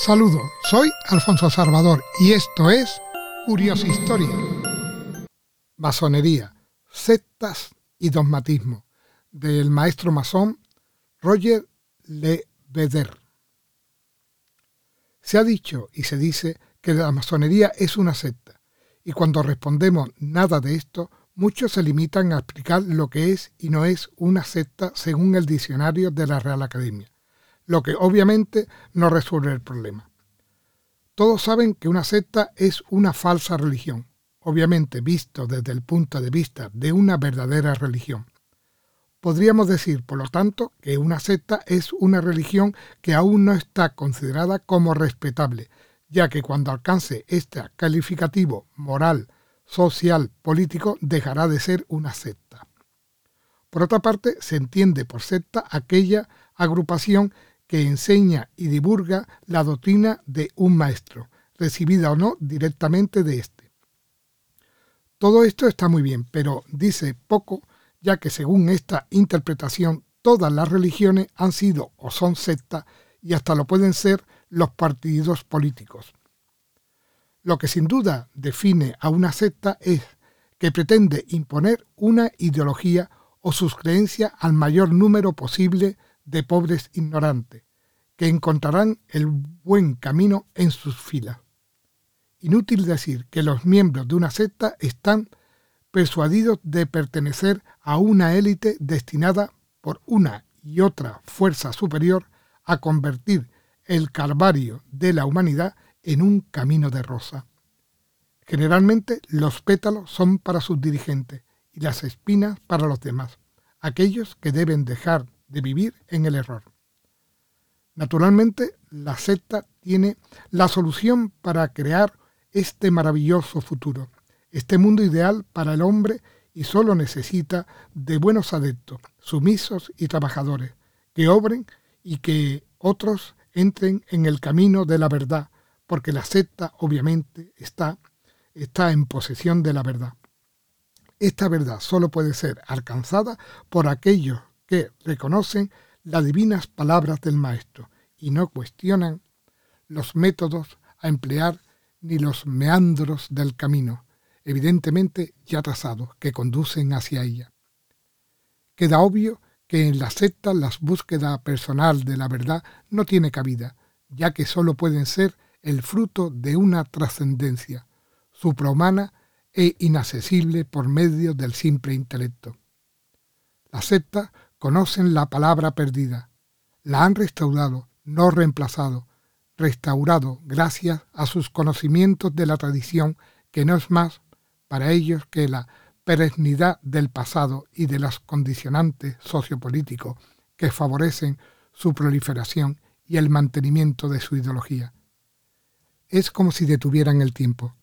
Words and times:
Saludos, 0.00 0.52
soy 0.62 0.92
Alfonso 1.08 1.50
Salvador 1.50 2.04
y 2.20 2.30
esto 2.30 2.70
es 2.70 3.02
Curiosa 3.46 3.84
Historia. 3.88 4.28
Masonería, 5.76 6.54
sectas 6.88 7.70
y 7.98 8.10
dogmatismo, 8.10 8.86
del 9.32 9.70
maestro 9.70 10.12
masón 10.12 10.60
Roger 11.20 11.68
Le 12.04 12.44
Beder. 12.68 13.10
Se 15.20 15.36
ha 15.36 15.42
dicho 15.42 15.88
y 15.92 16.04
se 16.04 16.16
dice 16.16 16.60
que 16.80 16.94
la 16.94 17.10
masonería 17.10 17.72
es 17.76 17.96
una 17.96 18.14
secta, 18.14 18.60
y 19.02 19.10
cuando 19.10 19.42
respondemos 19.42 20.10
nada 20.18 20.60
de 20.60 20.76
esto, 20.76 21.10
muchos 21.34 21.72
se 21.72 21.82
limitan 21.82 22.32
a 22.32 22.38
explicar 22.38 22.84
lo 22.84 23.08
que 23.08 23.32
es 23.32 23.50
y 23.58 23.68
no 23.68 23.84
es 23.84 24.10
una 24.14 24.44
secta 24.44 24.92
según 24.94 25.34
el 25.34 25.44
diccionario 25.44 26.12
de 26.12 26.28
la 26.28 26.38
Real 26.38 26.62
Academia 26.62 27.10
lo 27.68 27.82
que 27.82 27.94
obviamente 27.94 28.66
no 28.94 29.10
resuelve 29.10 29.52
el 29.52 29.60
problema. 29.60 30.10
Todos 31.14 31.42
saben 31.42 31.74
que 31.74 31.88
una 31.88 32.02
secta 32.02 32.50
es 32.56 32.82
una 32.88 33.12
falsa 33.12 33.58
religión, 33.58 34.08
obviamente 34.40 35.02
visto 35.02 35.46
desde 35.46 35.72
el 35.72 35.82
punto 35.82 36.20
de 36.20 36.30
vista 36.30 36.70
de 36.72 36.92
una 36.92 37.18
verdadera 37.18 37.74
religión. 37.74 38.26
Podríamos 39.20 39.68
decir, 39.68 40.02
por 40.02 40.16
lo 40.16 40.28
tanto, 40.28 40.72
que 40.80 40.96
una 40.96 41.20
secta 41.20 41.60
es 41.66 41.92
una 41.92 42.22
religión 42.22 42.74
que 43.02 43.14
aún 43.14 43.44
no 43.44 43.52
está 43.52 43.94
considerada 43.94 44.60
como 44.60 44.94
respetable, 44.94 45.68
ya 46.08 46.30
que 46.30 46.40
cuando 46.40 46.70
alcance 46.70 47.26
este 47.28 47.62
calificativo 47.76 48.66
moral, 48.76 49.28
social, 49.66 50.30
político, 50.40 50.96
dejará 51.02 51.48
de 51.48 51.60
ser 51.60 51.84
una 51.88 52.14
secta. 52.14 52.66
Por 53.68 53.82
otra 53.82 53.98
parte, 53.98 54.36
se 54.40 54.56
entiende 54.56 55.04
por 55.04 55.20
secta 55.20 55.64
aquella 55.68 56.28
agrupación 56.54 57.34
que 57.68 57.82
enseña 57.82 58.50
y 58.56 58.66
divulga 58.66 59.28
la 59.46 59.62
doctrina 59.62 60.22
de 60.26 60.50
un 60.56 60.76
maestro, 60.76 61.28
recibida 61.54 62.10
o 62.10 62.16
no 62.16 62.36
directamente 62.40 63.22
de 63.22 63.38
éste. 63.38 63.70
Todo 65.18 65.44
esto 65.44 65.68
está 65.68 65.88
muy 65.88 66.02
bien, 66.02 66.24
pero 66.24 66.64
dice 66.72 67.14
poco, 67.14 67.62
ya 68.00 68.16
que 68.16 68.30
según 68.30 68.68
esta 68.70 69.06
interpretación 69.10 70.04
todas 70.22 70.50
las 70.50 70.68
religiones 70.68 71.28
han 71.34 71.52
sido 71.52 71.92
o 71.96 72.10
son 72.10 72.36
sectas 72.36 72.84
y 73.20 73.34
hasta 73.34 73.54
lo 73.54 73.66
pueden 73.66 73.92
ser 73.92 74.24
los 74.48 74.70
partidos 74.70 75.44
políticos. 75.44 76.14
Lo 77.42 77.58
que 77.58 77.68
sin 77.68 77.86
duda 77.86 78.30
define 78.34 78.94
a 79.00 79.10
una 79.10 79.32
secta 79.32 79.76
es 79.80 80.02
que 80.58 80.72
pretende 80.72 81.24
imponer 81.28 81.86
una 81.96 82.30
ideología 82.38 83.10
o 83.40 83.52
sus 83.52 83.74
creencias 83.74 84.32
al 84.38 84.54
mayor 84.54 84.92
número 84.92 85.32
posible 85.32 85.98
de 86.30 86.42
pobres 86.42 86.90
ignorantes, 86.92 87.64
que 88.16 88.28
encontrarán 88.28 88.98
el 89.08 89.26
buen 89.26 89.94
camino 89.94 90.46
en 90.54 90.70
sus 90.70 91.00
filas. 91.00 91.38
Inútil 92.40 92.84
decir 92.84 93.26
que 93.30 93.42
los 93.42 93.64
miembros 93.64 94.06
de 94.06 94.14
una 94.14 94.30
secta 94.30 94.76
están 94.78 95.28
persuadidos 95.90 96.58
de 96.62 96.86
pertenecer 96.86 97.62
a 97.80 97.96
una 97.96 98.34
élite 98.34 98.76
destinada 98.78 99.52
por 99.80 100.00
una 100.04 100.44
y 100.62 100.80
otra 100.80 101.20
fuerza 101.24 101.72
superior 101.72 102.26
a 102.64 102.78
convertir 102.78 103.50
el 103.84 104.12
calvario 104.12 104.82
de 104.90 105.14
la 105.14 105.24
humanidad 105.24 105.74
en 106.02 106.20
un 106.20 106.40
camino 106.42 106.90
de 106.90 107.02
rosa. 107.02 107.46
Generalmente 108.46 109.20
los 109.28 109.62
pétalos 109.62 110.10
son 110.10 110.38
para 110.38 110.60
sus 110.60 110.80
dirigentes 110.80 111.42
y 111.72 111.80
las 111.80 112.04
espinas 112.04 112.60
para 112.66 112.86
los 112.86 113.00
demás, 113.00 113.38
aquellos 113.80 114.36
que 114.36 114.52
deben 114.52 114.84
dejar 114.84 115.26
de 115.48 115.60
vivir 115.60 115.94
en 116.08 116.26
el 116.26 116.34
error. 116.34 116.62
Naturalmente, 117.94 118.76
la 118.90 119.16
secta 119.16 119.66
tiene 119.80 120.16
la 120.50 120.68
solución 120.68 121.30
para 121.42 121.72
crear 121.72 122.12
este 122.52 122.90
maravilloso 122.90 123.60
futuro, 123.60 124.10
este 124.50 124.78
mundo 124.78 125.02
ideal 125.02 125.44
para 125.52 125.74
el 125.74 125.82
hombre 125.82 126.22
y 126.54 126.64
solo 126.64 126.94
necesita 126.94 127.66
de 127.94 128.18
buenos 128.18 128.52
adeptos, 128.52 129.00
sumisos 129.18 129.92
y 129.96 130.08
trabajadores, 130.08 130.74
que 131.12 131.28
obren 131.28 131.66
y 132.02 132.18
que 132.18 132.64
otros 132.78 133.34
entren 133.52 134.04
en 134.08 134.26
el 134.26 134.40
camino 134.40 134.84
de 134.84 134.98
la 134.98 135.08
verdad, 135.08 135.50
porque 135.86 136.12
la 136.12 136.24
secta 136.24 136.72
obviamente 136.78 137.52
está, 137.56 137.98
está 138.54 138.92
en 138.92 139.06
posesión 139.06 139.62
de 139.62 139.72
la 139.72 139.82
verdad. 139.82 140.14
Esta 141.18 141.48
verdad 141.48 141.80
solo 141.80 142.10
puede 142.10 142.32
ser 142.32 142.62
alcanzada 142.66 143.38
por 143.68 143.88
aquellos 143.88 144.40
que 144.68 144.90
reconocen 145.02 145.72
las 146.04 146.24
divinas 146.24 146.66
palabras 146.66 147.20
del 147.22 147.36
Maestro 147.36 147.90
y 148.18 148.30
no 148.30 148.48
cuestionan 148.48 149.22
los 149.88 150.14
métodos 150.14 150.78
a 150.98 151.08
emplear 151.08 151.60
ni 152.02 152.18
los 152.18 152.46
meandros 152.46 153.28
del 153.30 153.56
camino, 153.56 154.04
evidentemente 154.44 155.34
ya 155.46 155.62
trazados, 155.62 156.10
que 156.18 156.32
conducen 156.32 156.92
hacia 156.92 157.22
ella. 157.22 157.50
Queda 158.76 159.00
obvio 159.00 159.40
que 159.66 159.88
en 159.88 159.98
la 159.98 160.10
secta 160.10 160.52
las 160.52 160.80
búsquedas 160.80 161.40
personal 161.40 162.04
de 162.04 162.16
la 162.16 162.28
verdad 162.28 162.62
no 162.90 163.06
tiene 163.06 163.30
cabida, 163.30 163.74
ya 164.08 164.32
que 164.32 164.44
sólo 164.44 164.74
pueden 164.74 165.06
ser 165.06 165.36
el 165.62 165.82
fruto 165.82 166.30
de 166.30 166.56
una 166.56 166.84
trascendencia 166.84 167.86
suprahumana 168.32 169.14
e 169.52 169.76
inaccesible 169.78 170.66
por 170.66 170.88
medio 170.88 171.32
del 171.32 171.54
simple 171.54 171.94
intelecto. 171.94 172.56
La 173.70 173.82
secta 173.82 174.32
conocen 174.58 175.14
la 175.14 175.26
palabra 175.26 175.72
perdida, 175.72 176.30
la 176.82 177.04
han 177.04 177.14
restaurado, 177.14 177.88
no 178.04 178.30
reemplazado, 178.30 179.06
restaurado 179.56 180.40
gracias 180.44 181.02
a 181.12 181.26
sus 181.26 181.50
conocimientos 181.50 182.34
de 182.34 182.46
la 182.46 182.56
tradición, 182.56 183.16
que 183.50 183.64
no 183.64 183.76
es 183.76 183.90
más 183.90 184.20
para 184.68 184.92
ellos 184.92 185.24
que 185.30 185.48
la 185.48 185.68
perennidad 186.04 186.80
del 186.82 187.10
pasado 187.10 187.66
y 187.72 187.86
de 187.86 187.98
los 187.98 188.20
condicionantes 188.20 189.16
sociopolíticos 189.20 190.16
que 190.56 190.70
favorecen 190.70 191.38
su 191.72 191.92
proliferación 191.94 192.80
y 193.06 193.16
el 193.16 193.30
mantenimiento 193.30 194.08
de 194.08 194.20
su 194.20 194.36
ideología. 194.36 194.94
Es 196.08 196.30
como 196.30 196.52
si 196.52 196.66
detuvieran 196.66 197.20
el 197.20 197.32
tiempo. 197.32 197.74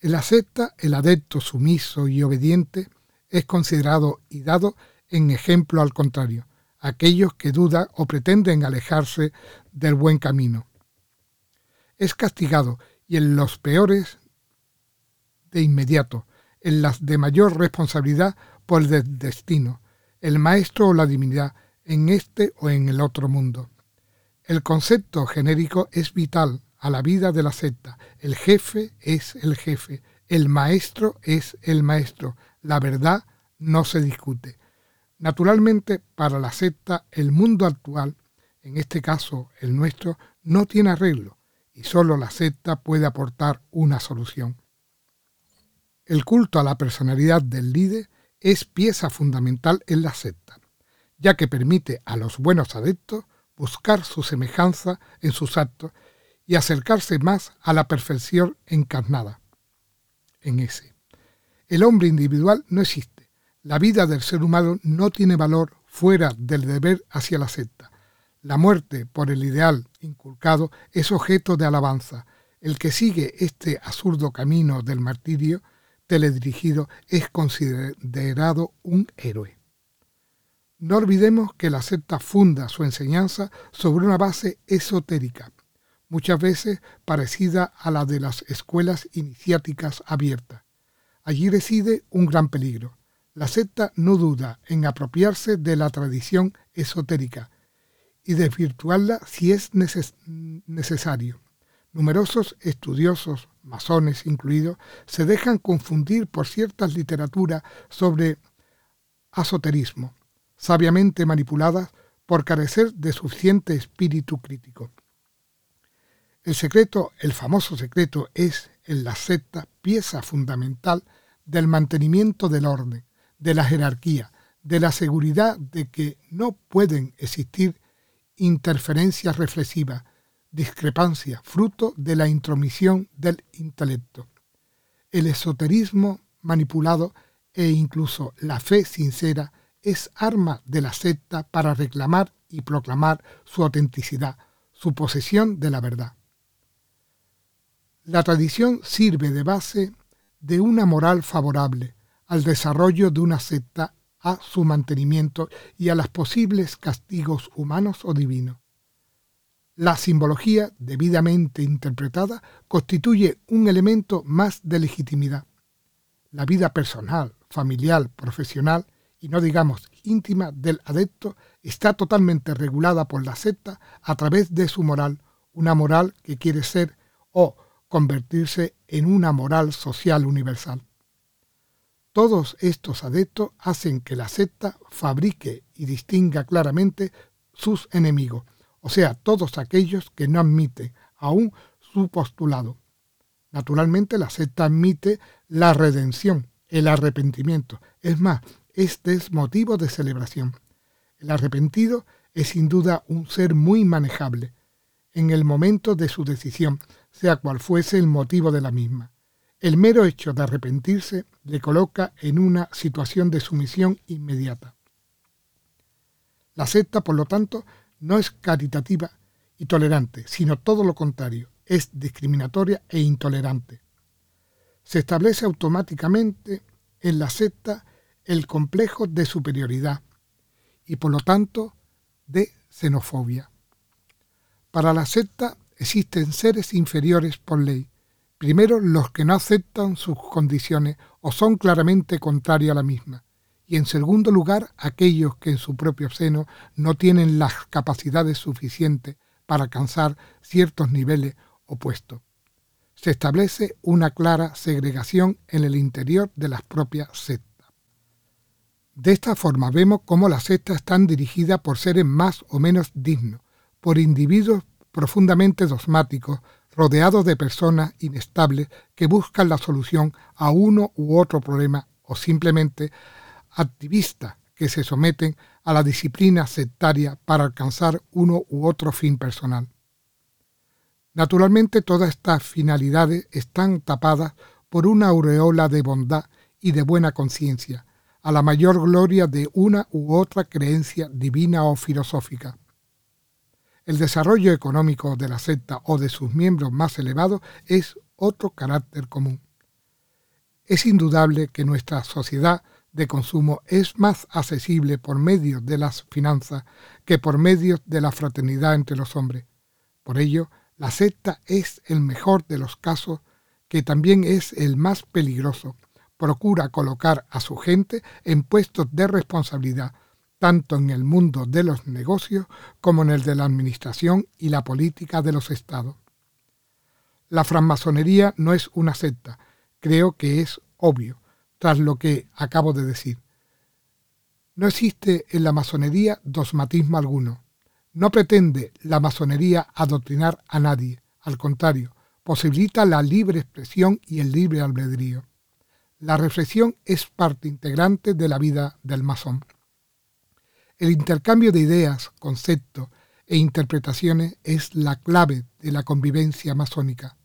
El 0.00 0.14
acepta, 0.14 0.74
el 0.78 0.94
adepto 0.94 1.40
sumiso 1.40 2.08
y 2.08 2.22
obediente, 2.22 2.88
es 3.28 3.44
considerado 3.44 4.20
y 4.28 4.42
dado 4.42 4.76
en 5.08 5.30
ejemplo 5.30 5.82
al 5.82 5.92
contrario, 5.92 6.46
aquellos 6.78 7.34
que 7.34 7.52
dudan 7.52 7.88
o 7.94 8.06
pretenden 8.06 8.64
alejarse 8.64 9.32
del 9.72 9.94
buen 9.94 10.18
camino. 10.18 10.66
Es 11.96 12.14
castigado 12.14 12.78
y 13.06 13.16
en 13.16 13.36
los 13.36 13.58
peores 13.58 14.18
de 15.50 15.62
inmediato, 15.62 16.26
en 16.60 16.82
las 16.82 17.04
de 17.04 17.18
mayor 17.18 17.58
responsabilidad 17.58 18.36
por 18.66 18.82
el 18.82 19.18
destino, 19.18 19.80
el 20.20 20.38
maestro 20.38 20.88
o 20.88 20.94
la 20.94 21.06
divinidad, 21.06 21.54
en 21.84 22.10
este 22.10 22.52
o 22.58 22.68
en 22.68 22.88
el 22.88 23.00
otro 23.00 23.28
mundo. 23.28 23.70
El 24.44 24.62
concepto 24.62 25.26
genérico 25.26 25.88
es 25.90 26.12
vital 26.12 26.62
a 26.78 26.90
la 26.90 27.02
vida 27.02 27.32
de 27.32 27.42
la 27.42 27.52
secta. 27.52 27.98
El 28.18 28.36
jefe 28.36 28.92
es 29.00 29.34
el 29.36 29.56
jefe, 29.56 30.02
el 30.28 30.48
maestro 30.48 31.18
es 31.22 31.56
el 31.62 31.82
maestro. 31.82 32.36
La 32.62 32.78
verdad 32.78 33.24
no 33.58 33.84
se 33.84 34.00
discute. 34.00 34.58
Naturalmente, 35.18 36.00
para 36.14 36.38
la 36.38 36.52
secta, 36.52 37.04
el 37.10 37.32
mundo 37.32 37.66
actual, 37.66 38.16
en 38.62 38.76
este 38.76 39.02
caso 39.02 39.50
el 39.60 39.74
nuestro, 39.74 40.16
no 40.42 40.66
tiene 40.66 40.90
arreglo 40.90 41.38
y 41.72 41.84
solo 41.84 42.16
la 42.16 42.30
secta 42.30 42.82
puede 42.82 43.06
aportar 43.06 43.62
una 43.70 43.98
solución. 44.00 44.60
El 46.04 46.24
culto 46.24 46.60
a 46.60 46.64
la 46.64 46.78
personalidad 46.78 47.42
del 47.42 47.72
líder 47.72 48.08
es 48.40 48.64
pieza 48.64 49.10
fundamental 49.10 49.82
en 49.86 50.02
la 50.02 50.14
secta, 50.14 50.58
ya 51.18 51.36
que 51.36 51.48
permite 51.48 52.00
a 52.04 52.16
los 52.16 52.38
buenos 52.38 52.76
adeptos 52.76 53.24
buscar 53.56 54.04
su 54.04 54.22
semejanza 54.22 55.00
en 55.20 55.32
sus 55.32 55.56
actos 55.56 55.92
y 56.46 56.54
acercarse 56.54 57.18
más 57.18 57.52
a 57.60 57.72
la 57.72 57.88
perfección 57.88 58.56
encarnada 58.66 59.40
en 60.40 60.60
ese. 60.60 60.94
El 61.66 61.82
hombre 61.82 62.06
individual 62.08 62.64
no 62.68 62.80
existe 62.80 63.17
la 63.68 63.78
vida 63.78 64.06
del 64.06 64.22
ser 64.22 64.42
humano 64.42 64.80
no 64.82 65.10
tiene 65.10 65.36
valor 65.36 65.76
fuera 65.84 66.32
del 66.38 66.62
deber 66.62 67.04
hacia 67.10 67.38
la 67.38 67.48
secta. 67.48 67.90
La 68.40 68.56
muerte 68.56 69.04
por 69.04 69.30
el 69.30 69.44
ideal 69.44 69.86
inculcado 70.00 70.70
es 70.90 71.12
objeto 71.12 71.58
de 71.58 71.66
alabanza. 71.66 72.24
El 72.62 72.78
que 72.78 72.90
sigue 72.90 73.34
este 73.44 73.78
absurdo 73.82 74.32
camino 74.32 74.80
del 74.80 75.00
martirio 75.00 75.62
teledirigido 76.06 76.88
es 77.08 77.28
considerado 77.28 78.72
un 78.82 79.06
héroe. 79.18 79.58
No 80.78 80.96
olvidemos 80.96 81.52
que 81.52 81.68
la 81.68 81.82
secta 81.82 82.18
funda 82.20 82.70
su 82.70 82.84
enseñanza 82.84 83.50
sobre 83.70 84.06
una 84.06 84.16
base 84.16 84.60
esotérica, 84.66 85.52
muchas 86.08 86.38
veces 86.38 86.80
parecida 87.04 87.64
a 87.76 87.90
la 87.90 88.06
de 88.06 88.18
las 88.18 88.40
escuelas 88.48 89.06
iniciáticas 89.12 90.02
abiertas. 90.06 90.62
Allí 91.22 91.50
reside 91.50 92.04
un 92.08 92.24
gran 92.24 92.48
peligro. 92.48 92.97
La 93.38 93.46
secta 93.46 93.92
no 93.94 94.16
duda 94.16 94.58
en 94.66 94.84
apropiarse 94.84 95.56
de 95.56 95.76
la 95.76 95.90
tradición 95.90 96.54
esotérica 96.74 97.50
y 98.24 98.34
desvirtuarla 98.34 99.20
si 99.28 99.52
es 99.52 99.70
necesario, 99.74 101.40
Numerosos 101.92 102.56
estudiosos, 102.60 103.48
masones 103.62 104.26
incluidos, 104.26 104.76
se 105.06 105.24
dejan 105.24 105.58
confundir 105.58 106.26
por 106.26 106.48
ciertas 106.48 106.94
literaturas 106.94 107.62
sobre 107.88 108.38
asoterismo, 109.30 110.16
sabiamente 110.56 111.24
manipuladas 111.24 111.90
por 112.26 112.44
carecer 112.44 112.92
de 112.94 113.12
suficiente 113.12 113.76
espíritu 113.76 114.40
crítico. 114.40 114.90
El 116.42 116.56
secreto, 116.56 117.12
el 117.20 117.32
famoso 117.32 117.76
secreto, 117.76 118.30
es 118.34 118.72
en 118.82 119.04
la 119.04 119.14
secta 119.14 119.68
pieza 119.80 120.22
fundamental 120.22 121.04
del 121.44 121.68
mantenimiento 121.68 122.48
del 122.48 122.66
orden, 122.66 123.07
de 123.38 123.54
la 123.54 123.64
jerarquía, 123.64 124.32
de 124.62 124.80
la 124.80 124.92
seguridad 124.92 125.58
de 125.58 125.88
que 125.88 126.18
no 126.30 126.52
pueden 126.52 127.14
existir 127.18 127.80
interferencias 128.36 129.36
reflexivas, 129.36 130.04
discrepancia, 130.50 131.40
fruto 131.44 131.94
de 131.96 132.16
la 132.16 132.28
intromisión 132.28 133.08
del 133.16 133.44
intelecto. 133.52 134.28
El 135.10 135.26
esoterismo 135.26 136.20
manipulado 136.42 137.14
e 137.54 137.68
incluso 137.68 138.34
la 138.38 138.60
fe 138.60 138.84
sincera 138.84 139.52
es 139.82 140.10
arma 140.14 140.62
de 140.64 140.80
la 140.80 140.92
secta 140.92 141.44
para 141.44 141.74
reclamar 141.74 142.34
y 142.48 142.62
proclamar 142.62 143.22
su 143.44 143.62
autenticidad, 143.62 144.38
su 144.72 144.94
posesión 144.94 145.60
de 145.60 145.70
la 145.70 145.80
verdad. 145.80 146.14
La 148.04 148.22
tradición 148.22 148.80
sirve 148.84 149.30
de 149.30 149.42
base 149.42 149.92
de 150.40 150.60
una 150.60 150.86
moral 150.86 151.22
favorable 151.22 151.97
al 152.28 152.44
desarrollo 152.44 153.10
de 153.10 153.20
una 153.20 153.40
secta, 153.40 153.94
a 154.20 154.38
su 154.40 154.64
mantenimiento 154.64 155.48
y 155.76 155.88
a 155.88 155.94
los 155.94 156.08
posibles 156.08 156.76
castigos 156.76 157.50
humanos 157.54 158.04
o 158.04 158.14
divinos. 158.14 158.58
La 159.74 159.96
simbología, 159.96 160.72
debidamente 160.78 161.62
interpretada, 161.62 162.42
constituye 162.66 163.38
un 163.46 163.68
elemento 163.68 164.22
más 164.26 164.60
de 164.64 164.80
legitimidad. 164.80 165.44
La 166.30 166.44
vida 166.44 166.72
personal, 166.72 167.34
familiar, 167.48 168.10
profesional 168.10 168.86
y 169.20 169.28
no 169.28 169.40
digamos 169.40 169.88
íntima 170.02 170.50
del 170.52 170.80
adepto 170.84 171.36
está 171.62 171.94
totalmente 171.94 172.54
regulada 172.54 173.06
por 173.06 173.24
la 173.24 173.36
secta 173.36 173.80
a 174.02 174.16
través 174.16 174.54
de 174.54 174.68
su 174.68 174.82
moral, 174.82 175.22
una 175.52 175.74
moral 175.74 176.14
que 176.22 176.38
quiere 176.38 176.62
ser 176.62 176.96
o 177.30 177.56
convertirse 177.88 178.74
en 178.86 179.06
una 179.06 179.32
moral 179.32 179.72
social 179.72 180.26
universal. 180.26 180.82
Todos 182.12 182.56
estos 182.60 183.04
adeptos 183.04 183.50
hacen 183.58 184.00
que 184.00 184.16
la 184.16 184.28
secta 184.28 184.78
fabrique 184.90 185.64
y 185.74 185.84
distinga 185.84 186.44
claramente 186.44 187.12
sus 187.52 187.88
enemigos, 187.92 188.44
o 188.80 188.88
sea, 188.88 189.14
todos 189.14 189.58
aquellos 189.58 190.10
que 190.10 190.28
no 190.28 190.40
admiten 190.40 190.94
aún 191.16 191.52
su 191.80 192.08
postulado. 192.08 192.78
Naturalmente 193.50 194.18
la 194.18 194.30
secta 194.30 194.66
admite 194.66 195.20
la 195.48 195.74
redención, 195.74 196.48
el 196.68 196.86
arrepentimiento. 196.88 197.80
Es 198.00 198.20
más, 198.20 198.40
este 198.72 199.14
es 199.14 199.32
motivo 199.32 199.76
de 199.76 199.88
celebración. 199.88 200.54
El 201.18 201.30
arrepentido 201.30 202.06
es 202.34 202.48
sin 202.48 202.68
duda 202.68 203.04
un 203.08 203.26
ser 203.26 203.54
muy 203.54 203.84
manejable 203.84 204.54
en 205.12 205.30
el 205.30 205.44
momento 205.44 205.96
de 205.96 206.08
su 206.08 206.24
decisión, 206.24 206.78
sea 207.10 207.36
cual 207.36 207.58
fuese 207.58 207.98
el 207.98 208.06
motivo 208.06 208.52
de 208.52 208.60
la 208.60 208.70
misma. 208.70 209.10
El 209.60 209.76
mero 209.76 210.04
hecho 210.04 210.32
de 210.32 210.42
arrepentirse 210.42 211.24
le 211.44 211.60
coloca 211.60 212.12
en 212.20 212.38
una 212.38 212.68
situación 212.72 213.30
de 213.30 213.40
sumisión 213.40 214.00
inmediata. 214.06 214.76
La 216.54 216.66
secta, 216.66 217.02
por 217.02 217.16
lo 217.16 217.24
tanto, 217.24 217.64
no 218.00 218.18
es 218.18 218.30
caritativa 218.30 219.10
y 219.58 219.66
tolerante, 219.66 220.24
sino 220.28 220.58
todo 220.58 220.84
lo 220.84 220.94
contrario, 220.94 221.50
es 221.66 221.90
discriminatoria 221.92 222.82
e 222.88 223.00
intolerante. 223.00 223.82
Se 224.84 225.00
establece 225.00 225.44
automáticamente 225.44 226.62
en 227.00 227.18
la 227.18 227.28
secta 227.28 227.84
el 228.24 228.46
complejo 228.46 229.06
de 229.06 229.26
superioridad 229.26 230.02
y 230.86 230.96
por 230.96 231.10
lo 231.10 231.18
tanto 231.18 231.74
de 232.26 232.52
xenofobia. 232.70 233.50
Para 234.70 234.92
la 234.92 235.06
secta 235.06 235.56
existen 235.76 236.32
seres 236.32 236.74
inferiores 236.74 237.38
por 237.38 237.60
ley. 237.60 237.88
Primero 238.38 238.78
los 238.78 239.10
que 239.10 239.24
no 239.24 239.34
aceptan 239.34 239.96
sus 239.96 240.16
condiciones 240.16 240.96
o 241.20 241.32
son 241.32 241.56
claramente 241.56 242.20
contrarios 242.20 242.70
a 242.70 242.74
la 242.74 242.84
misma. 242.84 243.24
Y 243.66 243.76
en 243.76 243.84
segundo 243.84 244.30
lugar 244.30 244.70
aquellos 244.76 245.36
que 245.36 245.50
en 245.50 245.58
su 245.58 245.76
propio 245.76 246.08
seno 246.08 246.46
no 246.76 246.94
tienen 246.94 247.38
las 247.40 247.66
capacidades 247.68 248.38
suficientes 248.38 249.16
para 249.44 249.64
alcanzar 249.64 250.16
ciertos 250.40 250.90
niveles 250.90 251.34
opuestos. 251.66 252.22
Se 252.94 253.10
establece 253.10 253.76
una 253.82 254.10
clara 254.10 254.54
segregación 254.54 255.38
en 255.48 255.64
el 255.64 255.74
interior 255.74 256.30
de 256.36 256.48
las 256.48 256.62
propias 256.62 257.08
sectas. 257.12 257.68
De 258.94 259.12
esta 259.12 259.36
forma 259.36 259.70
vemos 259.70 260.00
cómo 260.04 260.28
las 260.28 260.44
sectas 260.44 260.76
están 260.76 261.06
dirigidas 261.06 261.60
por 261.60 261.78
seres 261.78 262.04
más 262.04 262.44
o 262.48 262.58
menos 262.58 262.90
dignos, 262.94 263.40
por 263.80 263.98
individuos 263.98 264.64
profundamente 264.90 265.66
dogmáticos, 265.66 266.40
rodeados 266.78 267.24
de 267.24 267.34
personas 267.34 267.92
inestables 267.98 268.68
que 268.94 269.08
buscan 269.08 269.48
la 269.48 269.58
solución 269.58 270.14
a 270.36 270.50
uno 270.50 270.92
u 270.94 271.18
otro 271.18 271.40
problema 271.40 271.88
o 272.04 272.14
simplemente 272.14 272.92
activistas 273.50 274.36
que 274.54 274.68
se 274.68 274.84
someten 274.84 275.36
a 275.64 275.72
la 275.72 275.82
disciplina 275.82 276.46
sectaria 276.46 277.18
para 277.24 277.42
alcanzar 277.42 278.00
uno 278.12 278.44
u 278.48 278.64
otro 278.64 278.92
fin 278.92 279.18
personal. 279.18 279.68
Naturalmente 281.14 281.82
todas 281.82 282.10
estas 282.10 282.44
finalidades 282.44 283.26
están 283.32 283.80
tapadas 283.80 284.34
por 284.68 284.86
una 284.86 285.08
aureola 285.08 285.68
de 285.68 285.82
bondad 285.82 286.26
y 286.60 286.70
de 286.70 286.82
buena 286.82 287.10
conciencia, 287.10 287.86
a 288.22 288.30
la 288.30 288.42
mayor 288.42 288.80
gloria 288.80 289.26
de 289.26 289.48
una 289.52 289.88
u 289.90 290.14
otra 290.14 290.44
creencia 290.44 291.08
divina 291.12 291.64
o 291.64 291.74
filosófica. 291.74 292.56
El 293.88 293.96
desarrollo 293.96 294.52
económico 294.52 295.16
de 295.16 295.30
la 295.30 295.38
secta 295.38 295.80
o 295.84 295.96
de 295.96 296.10
sus 296.10 296.34
miembros 296.34 296.70
más 296.70 296.98
elevados 296.98 297.40
es 297.64 297.98
otro 298.16 298.50
carácter 298.50 299.08
común. 299.08 299.40
Es 300.66 300.84
indudable 300.84 301.48
que 301.48 301.64
nuestra 301.64 302.04
sociedad 302.04 302.62
de 302.92 303.06
consumo 303.06 303.62
es 303.64 303.98
más 303.98 304.26
accesible 304.28 304.98
por 304.98 305.18
medio 305.18 305.62
de 305.62 305.78
las 305.78 306.02
finanzas 306.10 306.64
que 307.06 307.18
por 307.18 307.38
medio 307.38 307.78
de 307.86 308.02
la 308.02 308.12
fraternidad 308.12 308.74
entre 308.74 308.94
los 308.94 309.16
hombres. 309.16 309.46
Por 310.02 310.18
ello, 310.18 310.50
la 310.76 310.90
secta 310.90 311.40
es 311.46 311.80
el 311.86 312.00
mejor 312.00 312.46
de 312.46 312.58
los 312.58 312.76
casos, 312.76 313.20
que 313.68 313.82
también 313.82 314.22
es 314.22 314.52
el 314.52 314.76
más 314.76 315.02
peligroso. 315.04 315.76
Procura 316.18 316.68
colocar 316.68 317.24
a 317.30 317.40
su 317.40 317.56
gente 317.56 318.02
en 318.24 318.42
puestos 318.42 318.88
de 318.92 319.06
responsabilidad, 319.06 319.94
tanto 320.38 320.76
en 320.76 320.90
el 320.90 321.04
mundo 321.04 321.46
de 321.46 321.64
los 321.64 321.86
negocios 321.86 322.46
como 322.80 323.02
en 323.02 323.10
el 323.10 323.22
de 323.22 323.34
la 323.34 323.44
administración 323.44 324.26
y 324.38 324.48
la 324.48 324.62
política 324.62 325.22
de 325.22 325.32
los 325.32 325.50
estados. 325.50 325.96
La 327.28 327.44
francmasonería 327.44 328.34
no 328.36 328.54
es 328.54 328.70
una 328.72 328.94
secta, 328.94 329.38
creo 329.80 330.12
que 330.12 330.40
es 330.40 330.60
obvio, 330.76 331.20
tras 331.58 331.78
lo 331.78 331.96
que 331.96 332.28
acabo 332.34 332.72
de 332.72 332.84
decir. 332.84 333.18
No 334.54 334.66
existe 334.66 335.26
en 335.30 335.44
la 335.44 335.52
masonería 335.52 336.20
dogmatismo 336.24 336.98
alguno. 336.98 337.44
No 337.92 338.10
pretende 338.10 338.72
la 338.82 339.00
masonería 339.00 339.68
adoctrinar 339.74 340.42
a 340.48 340.58
nadie, 340.58 341.02
al 341.20 341.36
contrario, 341.36 341.94
posibilita 342.22 342.84
la 342.84 343.02
libre 343.02 343.40
expresión 343.40 344.00
y 344.06 344.20
el 344.20 344.32
libre 344.32 344.60
albedrío. 344.60 345.24
La 346.00 346.16
reflexión 346.16 346.76
es 346.84 347.06
parte 347.06 347.48
integrante 347.48 348.14
de 348.14 348.28
la 348.28 348.38
vida 348.38 348.78
del 348.82 349.02
masón. 349.02 349.44
El 350.78 350.92
intercambio 350.92 351.50
de 351.50 351.58
ideas, 351.58 352.12
conceptos 352.20 352.88
e 353.26 353.36
interpretaciones 353.36 354.38
es 354.44 354.76
la 354.76 354.94
clave 354.94 355.44
de 355.58 355.72
la 355.72 355.82
convivencia 355.82 356.54
masónica. 356.54 357.16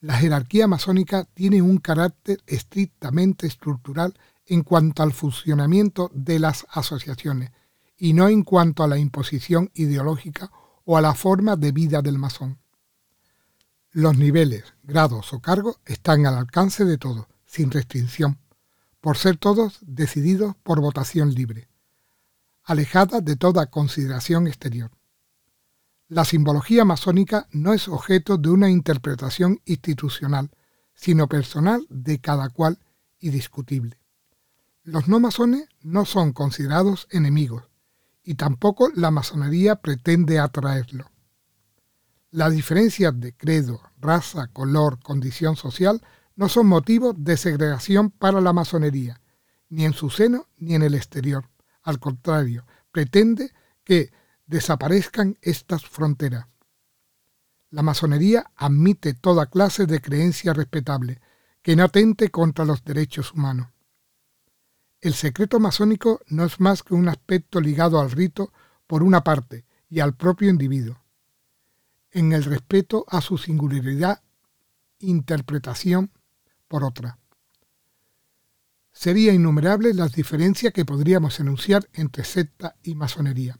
La 0.00 0.14
jerarquía 0.14 0.66
masónica 0.66 1.24
tiene 1.34 1.62
un 1.62 1.78
carácter 1.78 2.42
estrictamente 2.48 3.46
estructural 3.46 4.18
en 4.44 4.64
cuanto 4.64 5.04
al 5.04 5.12
funcionamiento 5.12 6.10
de 6.12 6.40
las 6.40 6.66
asociaciones 6.70 7.52
y 7.96 8.12
no 8.12 8.28
en 8.28 8.42
cuanto 8.42 8.82
a 8.82 8.88
la 8.88 8.98
imposición 8.98 9.70
ideológica 9.74 10.50
o 10.84 10.96
a 10.96 11.00
la 11.00 11.14
forma 11.14 11.54
de 11.54 11.70
vida 11.70 12.02
del 12.02 12.18
masón. 12.18 12.58
Los 13.92 14.18
niveles, 14.18 14.64
grados 14.82 15.32
o 15.32 15.38
cargos 15.38 15.78
están 15.86 16.26
al 16.26 16.34
alcance 16.34 16.84
de 16.84 16.98
todos, 16.98 17.26
sin 17.46 17.70
restricción, 17.70 18.40
por 19.00 19.16
ser 19.16 19.36
todos 19.36 19.78
decididos 19.82 20.56
por 20.64 20.80
votación 20.80 21.32
libre 21.34 21.68
alejada 22.64 23.20
de 23.20 23.36
toda 23.36 23.66
consideración 23.66 24.46
exterior. 24.46 24.90
La 26.08 26.24
simbología 26.24 26.84
masónica 26.84 27.48
no 27.52 27.72
es 27.72 27.88
objeto 27.88 28.36
de 28.36 28.50
una 28.50 28.70
interpretación 28.70 29.60
institucional, 29.64 30.50
sino 30.94 31.28
personal 31.28 31.86
de 31.88 32.20
cada 32.20 32.50
cual 32.50 32.78
y 33.18 33.30
discutible. 33.30 33.98
Los 34.84 35.08
no 35.08 35.20
masones 35.20 35.68
no 35.80 36.04
son 36.04 36.32
considerados 36.32 37.06
enemigos, 37.10 37.64
y 38.22 38.34
tampoco 38.34 38.90
la 38.94 39.10
masonería 39.10 39.76
pretende 39.76 40.38
atraerlo. 40.38 41.10
Las 42.30 42.52
diferencias 42.52 43.18
de 43.18 43.34
credo, 43.34 43.80
raza, 44.00 44.48
color, 44.48 45.00
condición 45.00 45.56
social 45.56 46.02
no 46.34 46.48
son 46.48 46.66
motivos 46.66 47.14
de 47.18 47.36
segregación 47.36 48.10
para 48.10 48.40
la 48.40 48.52
masonería, 48.52 49.20
ni 49.68 49.84
en 49.84 49.92
su 49.92 50.10
seno 50.10 50.48
ni 50.58 50.74
en 50.74 50.82
el 50.82 50.94
exterior. 50.94 51.51
Al 51.82 51.98
contrario, 51.98 52.66
pretende 52.90 53.52
que 53.84 54.12
desaparezcan 54.46 55.38
estas 55.40 55.84
fronteras. 55.86 56.46
La 57.70 57.82
masonería 57.82 58.50
admite 58.56 59.14
toda 59.14 59.46
clase 59.46 59.86
de 59.86 60.00
creencia 60.00 60.52
respetable, 60.52 61.20
que 61.62 61.74
no 61.74 61.84
atente 61.84 62.30
contra 62.30 62.64
los 62.64 62.84
derechos 62.84 63.32
humanos. 63.32 63.68
El 65.00 65.14
secreto 65.14 65.58
masónico 65.58 66.20
no 66.28 66.44
es 66.44 66.60
más 66.60 66.82
que 66.82 66.94
un 66.94 67.08
aspecto 67.08 67.60
ligado 67.60 67.98
al 68.00 68.10
rito 68.10 68.52
por 68.86 69.02
una 69.02 69.24
parte 69.24 69.64
y 69.88 70.00
al 70.00 70.14
propio 70.14 70.50
individuo, 70.50 71.02
en 72.10 72.32
el 72.32 72.44
respeto 72.44 73.04
a 73.08 73.20
su 73.20 73.38
singularidad, 73.38 74.22
interpretación 74.98 76.12
por 76.68 76.84
otra. 76.84 77.18
Sería 79.02 79.32
innumerable 79.32 79.94
las 79.94 80.12
diferencias 80.12 80.72
que 80.72 80.84
podríamos 80.84 81.40
enunciar 81.40 81.88
entre 81.92 82.22
secta 82.22 82.76
y 82.84 82.94
masonería. 82.94 83.58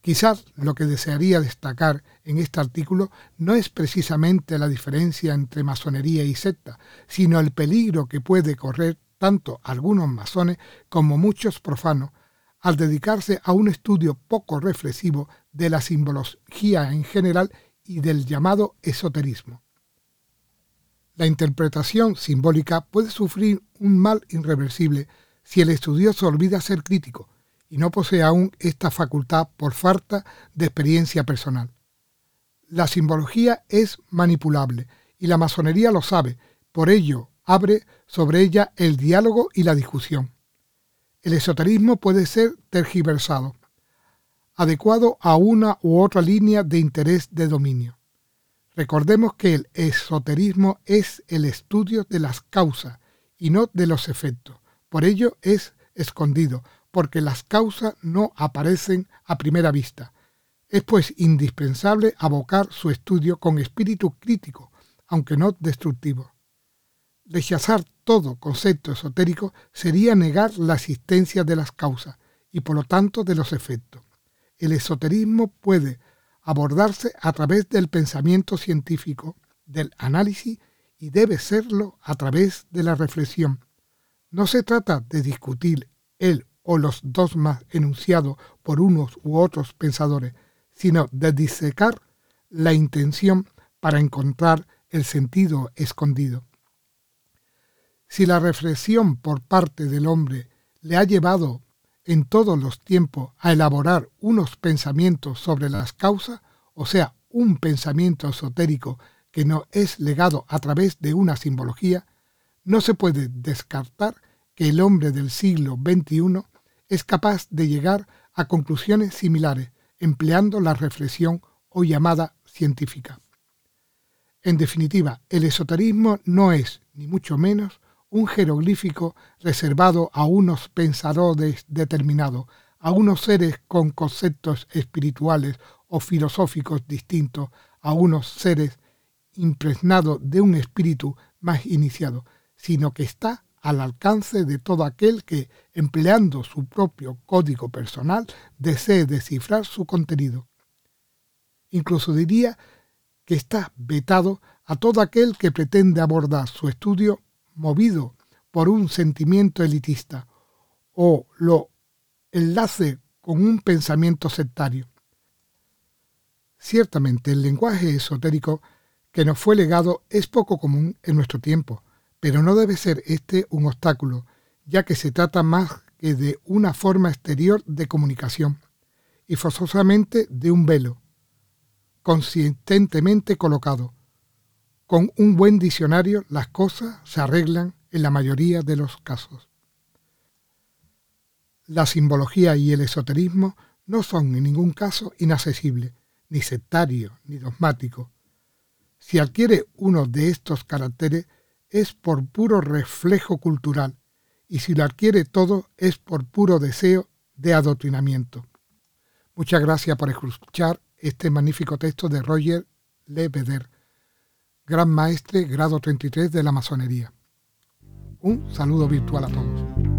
Quizás 0.00 0.46
lo 0.56 0.74
que 0.74 0.86
desearía 0.86 1.42
destacar 1.42 2.02
en 2.24 2.38
este 2.38 2.60
artículo 2.60 3.10
no 3.36 3.54
es 3.54 3.68
precisamente 3.68 4.58
la 4.58 4.68
diferencia 4.68 5.34
entre 5.34 5.64
masonería 5.64 6.24
y 6.24 6.34
secta, 6.34 6.78
sino 7.06 7.38
el 7.40 7.50
peligro 7.50 8.06
que 8.06 8.22
puede 8.22 8.56
correr 8.56 8.96
tanto 9.18 9.60
algunos 9.64 10.08
masones 10.08 10.56
como 10.88 11.18
muchos 11.18 11.60
profanos 11.60 12.12
al 12.58 12.76
dedicarse 12.76 13.38
a 13.44 13.52
un 13.52 13.68
estudio 13.68 14.14
poco 14.14 14.60
reflexivo 14.60 15.28
de 15.52 15.68
la 15.68 15.82
simbología 15.82 16.90
en 16.90 17.04
general 17.04 17.52
y 17.84 18.00
del 18.00 18.24
llamado 18.24 18.76
esoterismo. 18.80 19.62
La 21.20 21.26
interpretación 21.26 22.16
simbólica 22.16 22.80
puede 22.80 23.10
sufrir 23.10 23.62
un 23.78 23.98
mal 23.98 24.24
irreversible 24.30 25.06
si 25.42 25.60
el 25.60 25.68
estudioso 25.68 26.26
olvida 26.26 26.62
ser 26.62 26.82
crítico 26.82 27.28
y 27.68 27.76
no 27.76 27.90
posee 27.90 28.22
aún 28.22 28.52
esta 28.58 28.90
facultad 28.90 29.48
por 29.58 29.74
falta 29.74 30.24
de 30.54 30.64
experiencia 30.64 31.24
personal. 31.24 31.74
La 32.68 32.86
simbología 32.86 33.64
es 33.68 33.98
manipulable 34.08 34.88
y 35.18 35.26
la 35.26 35.36
masonería 35.36 35.92
lo 35.92 36.00
sabe, 36.00 36.38
por 36.72 36.88
ello 36.88 37.28
abre 37.44 37.84
sobre 38.06 38.40
ella 38.40 38.72
el 38.76 38.96
diálogo 38.96 39.50
y 39.52 39.64
la 39.64 39.74
discusión. 39.74 40.32
El 41.20 41.34
esoterismo 41.34 41.98
puede 41.98 42.24
ser 42.24 42.54
tergiversado, 42.70 43.56
adecuado 44.54 45.18
a 45.20 45.36
una 45.36 45.76
u 45.82 46.00
otra 46.00 46.22
línea 46.22 46.62
de 46.62 46.78
interés 46.78 47.28
de 47.30 47.46
dominio. 47.46 47.99
Recordemos 48.80 49.34
que 49.34 49.52
el 49.52 49.68
esoterismo 49.74 50.80
es 50.86 51.22
el 51.28 51.44
estudio 51.44 52.06
de 52.08 52.18
las 52.18 52.40
causas 52.40 52.98
y 53.36 53.50
no 53.50 53.68
de 53.74 53.86
los 53.86 54.08
efectos. 54.08 54.56
Por 54.88 55.04
ello 55.04 55.36
es 55.42 55.74
escondido, 55.94 56.64
porque 56.90 57.20
las 57.20 57.42
causas 57.42 57.92
no 58.00 58.32
aparecen 58.36 59.06
a 59.26 59.36
primera 59.36 59.70
vista. 59.70 60.14
Es 60.66 60.82
pues 60.82 61.12
indispensable 61.18 62.14
abocar 62.16 62.72
su 62.72 62.88
estudio 62.88 63.36
con 63.36 63.58
espíritu 63.58 64.18
crítico, 64.18 64.72
aunque 65.08 65.36
no 65.36 65.54
destructivo. 65.60 66.32
Rechazar 67.26 67.84
todo 68.02 68.36
concepto 68.36 68.92
esotérico 68.92 69.52
sería 69.74 70.14
negar 70.14 70.56
la 70.56 70.76
existencia 70.76 71.44
de 71.44 71.56
las 71.56 71.70
causas 71.70 72.16
y 72.50 72.60
por 72.60 72.76
lo 72.76 72.84
tanto 72.84 73.24
de 73.24 73.34
los 73.34 73.52
efectos. 73.52 74.00
El 74.56 74.72
esoterismo 74.72 75.48
puede 75.48 76.00
abordarse 76.42 77.12
a 77.20 77.32
través 77.32 77.68
del 77.68 77.88
pensamiento 77.88 78.56
científico, 78.56 79.36
del 79.66 79.92
análisis 79.98 80.58
y 80.98 81.10
debe 81.10 81.38
serlo 81.38 81.98
a 82.02 82.14
través 82.14 82.66
de 82.70 82.82
la 82.82 82.94
reflexión. 82.94 83.64
No 84.30 84.46
se 84.46 84.62
trata 84.62 85.00
de 85.00 85.22
discutir 85.22 85.88
el 86.18 86.46
o 86.62 86.78
los 86.78 87.00
dogmas 87.02 87.64
enunciados 87.70 88.36
por 88.62 88.80
unos 88.80 89.18
u 89.22 89.38
otros 89.38 89.72
pensadores, 89.72 90.34
sino 90.74 91.08
de 91.10 91.32
disecar 91.32 92.00
la 92.48 92.72
intención 92.72 93.48
para 93.80 93.98
encontrar 93.98 94.66
el 94.90 95.04
sentido 95.04 95.70
escondido. 95.74 96.44
Si 98.08 98.26
la 98.26 98.40
reflexión 98.40 99.16
por 99.16 99.40
parte 99.40 99.86
del 99.86 100.06
hombre 100.06 100.48
le 100.80 100.96
ha 100.96 101.04
llevado 101.04 101.62
en 102.04 102.24
todos 102.24 102.58
los 102.58 102.80
tiempos 102.80 103.32
a 103.38 103.52
elaborar 103.52 104.08
unos 104.20 104.56
pensamientos 104.56 105.40
sobre 105.40 105.68
las 105.68 105.92
causas, 105.92 106.40
o 106.74 106.86
sea, 106.86 107.14
un 107.28 107.58
pensamiento 107.58 108.28
esotérico 108.28 108.98
que 109.30 109.44
no 109.44 109.66
es 109.70 110.00
legado 110.00 110.44
a 110.48 110.58
través 110.58 110.98
de 111.00 111.14
una 111.14 111.36
simbología, 111.36 112.06
no 112.64 112.80
se 112.80 112.94
puede 112.94 113.28
descartar 113.28 114.16
que 114.54 114.68
el 114.68 114.80
hombre 114.80 115.12
del 115.12 115.30
siglo 115.30 115.78
XXI 115.82 116.42
es 116.88 117.04
capaz 117.04 117.46
de 117.50 117.68
llegar 117.68 118.08
a 118.34 118.46
conclusiones 118.46 119.14
similares 119.14 119.70
empleando 119.98 120.60
la 120.60 120.74
reflexión 120.74 121.42
o 121.68 121.84
llamada 121.84 122.34
científica. 122.44 123.20
En 124.42 124.56
definitiva, 124.56 125.20
el 125.28 125.44
esoterismo 125.44 126.18
no 126.24 126.52
es, 126.52 126.80
ni 126.94 127.06
mucho 127.06 127.36
menos, 127.36 127.80
un 128.10 128.26
jeroglífico 128.26 129.14
reservado 129.40 130.10
a 130.12 130.24
unos 130.26 130.68
pensadores 130.68 131.64
determinados, 131.68 132.46
a 132.78 132.90
unos 132.90 133.22
seres 133.22 133.60
con 133.68 133.90
conceptos 133.90 134.66
espirituales 134.72 135.58
o 135.86 136.00
filosóficos 136.00 136.86
distintos, 136.86 137.48
a 137.80 137.92
unos 137.92 138.28
seres 138.28 138.78
impregnados 139.34 140.18
de 140.22 140.40
un 140.40 140.54
espíritu 140.54 141.16
más 141.40 141.64
iniciado, 141.66 142.24
sino 142.56 142.92
que 142.92 143.04
está 143.04 143.44
al 143.62 143.80
alcance 143.80 144.44
de 144.44 144.58
todo 144.58 144.84
aquel 144.84 145.24
que, 145.24 145.48
empleando 145.72 146.44
su 146.44 146.64
propio 146.64 147.18
código 147.26 147.68
personal, 147.68 148.26
desee 148.58 149.06
descifrar 149.06 149.66
su 149.66 149.84
contenido. 149.84 150.48
Incluso 151.70 152.12
diría 152.12 152.58
que 153.24 153.34
está 153.34 153.72
vetado 153.76 154.40
a 154.64 154.76
todo 154.76 155.00
aquel 155.00 155.36
que 155.36 155.52
pretende 155.52 156.00
abordar 156.00 156.48
su 156.48 156.68
estudio 156.68 157.20
movido 157.60 158.16
por 158.50 158.68
un 158.68 158.88
sentimiento 158.88 159.62
elitista 159.62 160.26
o 160.94 161.26
lo 161.38 161.70
enlace 162.32 162.98
con 163.20 163.44
un 163.44 163.60
pensamiento 163.60 164.28
sectario. 164.28 164.88
Ciertamente 166.58 167.32
el 167.32 167.42
lenguaje 167.42 167.94
esotérico 167.94 168.60
que 169.12 169.24
nos 169.24 169.38
fue 169.38 169.56
legado 169.56 170.04
es 170.08 170.26
poco 170.26 170.58
común 170.58 170.96
en 171.02 171.16
nuestro 171.16 171.38
tiempo, 171.38 171.82
pero 172.18 172.42
no 172.42 172.54
debe 172.54 172.76
ser 172.76 173.02
este 173.06 173.46
un 173.50 173.66
obstáculo, 173.66 174.26
ya 174.66 174.84
que 174.84 174.94
se 174.94 175.10
trata 175.10 175.42
más 175.42 175.82
que 175.98 176.14
de 176.14 176.38
una 176.44 176.74
forma 176.74 177.10
exterior 177.10 177.62
de 177.64 177.86
comunicación, 177.86 178.58
y 179.26 179.36
forzosamente 179.36 180.26
de 180.30 180.50
un 180.50 180.66
velo, 180.66 181.00
consistentemente 182.02 183.36
colocado. 183.36 183.94
Con 184.90 185.12
un 185.18 185.36
buen 185.36 185.60
diccionario 185.60 186.24
las 186.30 186.48
cosas 186.48 186.98
se 187.04 187.20
arreglan 187.20 187.76
en 187.92 188.02
la 188.02 188.10
mayoría 188.10 188.62
de 188.62 188.74
los 188.74 188.96
casos. 188.96 189.48
La 191.64 191.86
simbología 191.86 192.56
y 192.56 192.72
el 192.72 192.80
esoterismo 192.80 193.56
no 193.86 194.02
son 194.02 194.34
en 194.34 194.42
ningún 194.42 194.72
caso 194.72 195.12
inaccesibles, 195.18 195.92
ni 196.28 196.42
sectarios, 196.42 197.12
ni 197.22 197.38
dogmáticos. 197.38 198.08
Si 198.98 199.20
adquiere 199.20 199.66
uno 199.76 200.06
de 200.06 200.28
estos 200.28 200.64
caracteres, 200.64 201.28
es 201.68 201.92
por 201.92 202.26
puro 202.26 202.60
reflejo 202.60 203.38
cultural 203.38 203.96
y 204.48 204.58
si 204.58 204.74
lo 204.74 204.82
adquiere 204.82 205.24
todo 205.24 205.70
es 205.76 205.98
por 205.98 206.26
puro 206.26 206.58
deseo 206.58 207.08
de 207.36 207.54
adoctrinamiento. 207.54 208.44
Muchas 209.36 209.60
gracias 209.60 209.96
por 209.96 210.10
escuchar 210.10 210.80
este 210.98 211.30
magnífico 211.30 211.78
texto 211.78 212.08
de 212.08 212.22
Roger 212.22 212.66
Lebeder, 213.06 213.70
gran 214.70 214.88
maestre 214.88 215.46
grado 215.46 215.80
33 215.80 216.30
de 216.30 216.44
la 216.44 216.52
masonería. 216.52 217.12
Un 218.20 218.54
saludo 218.54 218.86
virtual 218.86 219.24
a 219.24 219.28
todos. 219.28 219.89